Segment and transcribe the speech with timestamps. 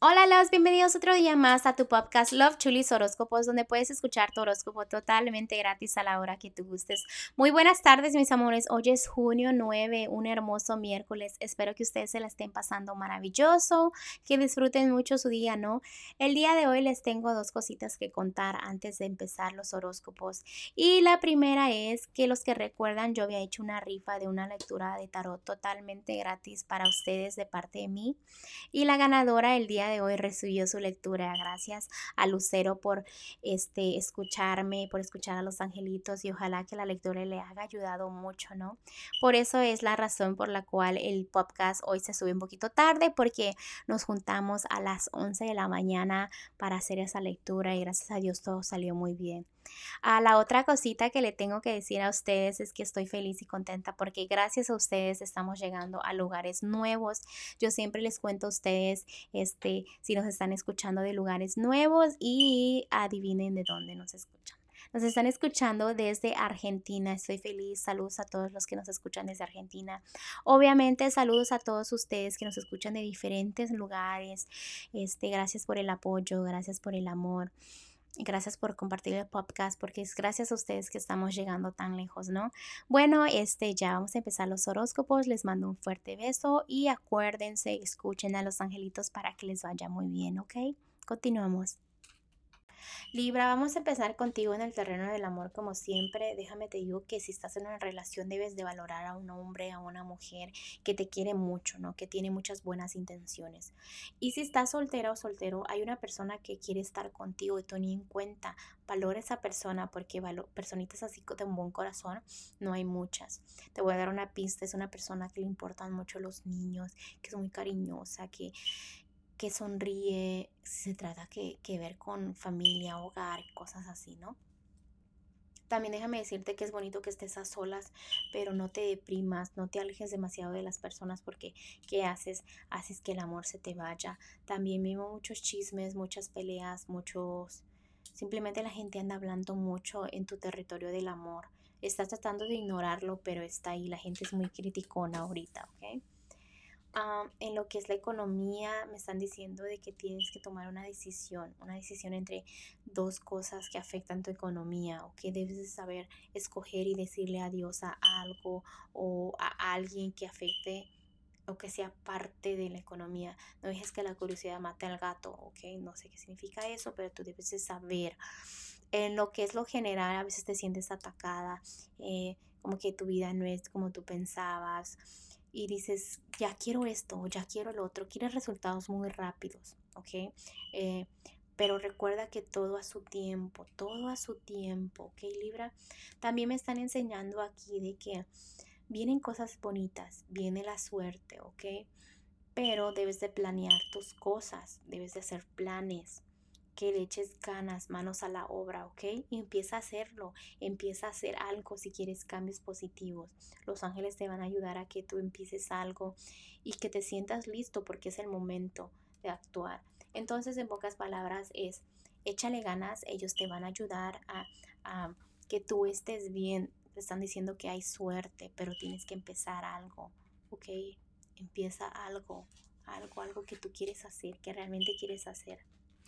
[0.00, 4.30] Hola, los bienvenidos otro día más a tu podcast Love Chulis Horóscopos, donde puedes escuchar
[4.30, 7.02] tu horóscopo totalmente gratis a la hora que tú gustes.
[7.34, 8.66] Muy buenas tardes, mis amores.
[8.70, 11.34] Hoy es junio 9, un hermoso miércoles.
[11.40, 13.90] Espero que ustedes se la estén pasando maravilloso,
[14.24, 15.82] que disfruten mucho su día, ¿no?
[16.20, 20.44] El día de hoy les tengo dos cositas que contar antes de empezar los horóscopos.
[20.76, 24.46] Y la primera es que los que recuerdan, yo había hecho una rifa de una
[24.46, 28.16] lectura de tarot totalmente gratis para ustedes de parte de mí.
[28.70, 31.32] Y la ganadora el día de hoy recibió su lectura.
[31.38, 33.04] Gracias a Lucero por
[33.42, 38.10] este, escucharme, por escuchar a los angelitos y ojalá que la lectura le haya ayudado
[38.10, 38.78] mucho, ¿no?
[39.20, 42.70] Por eso es la razón por la cual el podcast hoy se sube un poquito
[42.70, 43.54] tarde porque
[43.86, 48.20] nos juntamos a las 11 de la mañana para hacer esa lectura y gracias a
[48.20, 49.46] Dios todo salió muy bien.
[50.02, 53.42] A la otra cosita que le tengo que decir a ustedes es que estoy feliz
[53.42, 57.22] y contenta porque gracias a ustedes estamos llegando a lugares nuevos.
[57.58, 62.86] Yo siempre les cuento a ustedes este si nos están escuchando de lugares nuevos y
[62.90, 64.58] adivinen de dónde nos escuchan.
[64.92, 67.12] Nos están escuchando desde Argentina.
[67.12, 67.80] Estoy feliz.
[67.80, 70.02] Saludos a todos los que nos escuchan desde Argentina.
[70.44, 74.48] Obviamente, saludos a todos ustedes que nos escuchan de diferentes lugares.
[74.94, 77.52] Este, gracias por el apoyo, gracias por el amor.
[78.20, 82.28] Gracias por compartir el podcast porque es gracias a ustedes que estamos llegando tan lejos,
[82.28, 82.50] ¿no?
[82.88, 85.28] Bueno, este ya vamos a empezar los horóscopos.
[85.28, 89.88] Les mando un fuerte beso y acuérdense, escuchen a los angelitos para que les vaya
[89.88, 90.54] muy bien, ¿ok?
[91.06, 91.87] Continuamos.
[93.12, 96.34] Libra, vamos a empezar contigo en el terreno del amor como siempre.
[96.36, 99.72] Déjame te digo que si estás en una relación debes de valorar a un hombre,
[99.72, 100.52] a una mujer
[100.84, 101.96] que te quiere mucho, ¿no?
[101.96, 103.72] Que tiene muchas buenas intenciones.
[104.20, 107.76] Y si estás soltera o soltero, hay una persona que quiere estar contigo y tú
[107.76, 108.56] en cuenta.
[108.86, 110.22] Valora esa persona porque
[110.54, 112.22] personitas así con un buen corazón
[112.58, 113.42] no hay muchas.
[113.72, 116.94] Te voy a dar una pista, es una persona que le importan mucho los niños,
[117.22, 118.52] que es muy cariñosa, que
[119.38, 124.36] que sonríe, se trata que, que ver con familia, hogar, cosas así, ¿no?
[125.68, 127.92] También déjame decirte que es bonito que estés a solas,
[128.32, 131.54] pero no te deprimas, no te alejes demasiado de las personas porque
[131.86, 132.42] ¿qué haces?
[132.70, 134.18] Haces que el amor se te vaya.
[134.46, 137.62] También vimos muchos chismes, muchas peleas, muchos...
[138.14, 141.48] Simplemente la gente anda hablando mucho en tu territorio del amor.
[141.82, 143.88] Estás tratando de ignorarlo, pero está ahí.
[143.88, 146.02] La gente es muy criticona ahorita, ¿ok?
[147.40, 150.82] En lo que es la economía, me están diciendo de que tienes que tomar una
[150.82, 152.44] decisión, una decisión entre
[152.84, 157.82] dos cosas que afectan tu economía o que debes de saber escoger y decirle adiós
[157.82, 160.88] a algo o a alguien que afecte
[161.46, 163.36] o que sea parte de la economía.
[163.62, 165.60] No dejes que la curiosidad mate al gato, ¿ok?
[165.80, 168.16] No sé qué significa eso, pero tú debes de saber.
[168.92, 171.62] En lo que es lo general, a veces te sientes atacada,
[171.98, 174.98] eh, como que tu vida no es como tú pensabas
[175.52, 180.32] y dices, ya quiero esto, ya quiero lo otro, quieres resultados muy rápidos, ¿ok?
[180.72, 181.06] Eh,
[181.56, 185.72] pero recuerda que todo a su tiempo, todo a su tiempo, ¿ok, Libra?
[186.20, 188.24] También me están enseñando aquí de que
[188.88, 191.64] vienen cosas bonitas, viene la suerte, ¿ok?
[192.54, 196.22] Pero debes de planear tus cosas, debes de hacer planes,
[196.78, 199.02] que le eches ganas, manos a la obra, ¿ok?
[199.30, 203.28] Y empieza a hacerlo, empieza a hacer algo si quieres cambios positivos.
[203.66, 206.14] Los ángeles te van a ayudar a que tú empieces algo
[206.62, 208.92] y que te sientas listo porque es el momento
[209.24, 209.82] de actuar.
[210.14, 211.82] Entonces, en pocas palabras, es
[212.24, 215.12] échale ganas, ellos te van a ayudar a,
[215.48, 216.70] que tú estés bien.
[216.94, 220.12] Te están diciendo que hay suerte, pero tienes que empezar algo,
[220.50, 220.68] ¿ok?
[221.34, 222.46] Empieza algo,
[222.84, 225.58] algo, algo que tú quieres hacer, que realmente quieres hacer.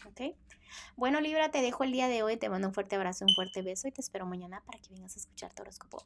[0.06, 0.36] ¿Ok?
[0.96, 2.36] Bueno, Libra, te dejo el día de hoy.
[2.36, 5.16] Te mando un fuerte abrazo, un fuerte beso y te espero mañana para que vengas
[5.16, 6.02] a escuchar tu horóscopo.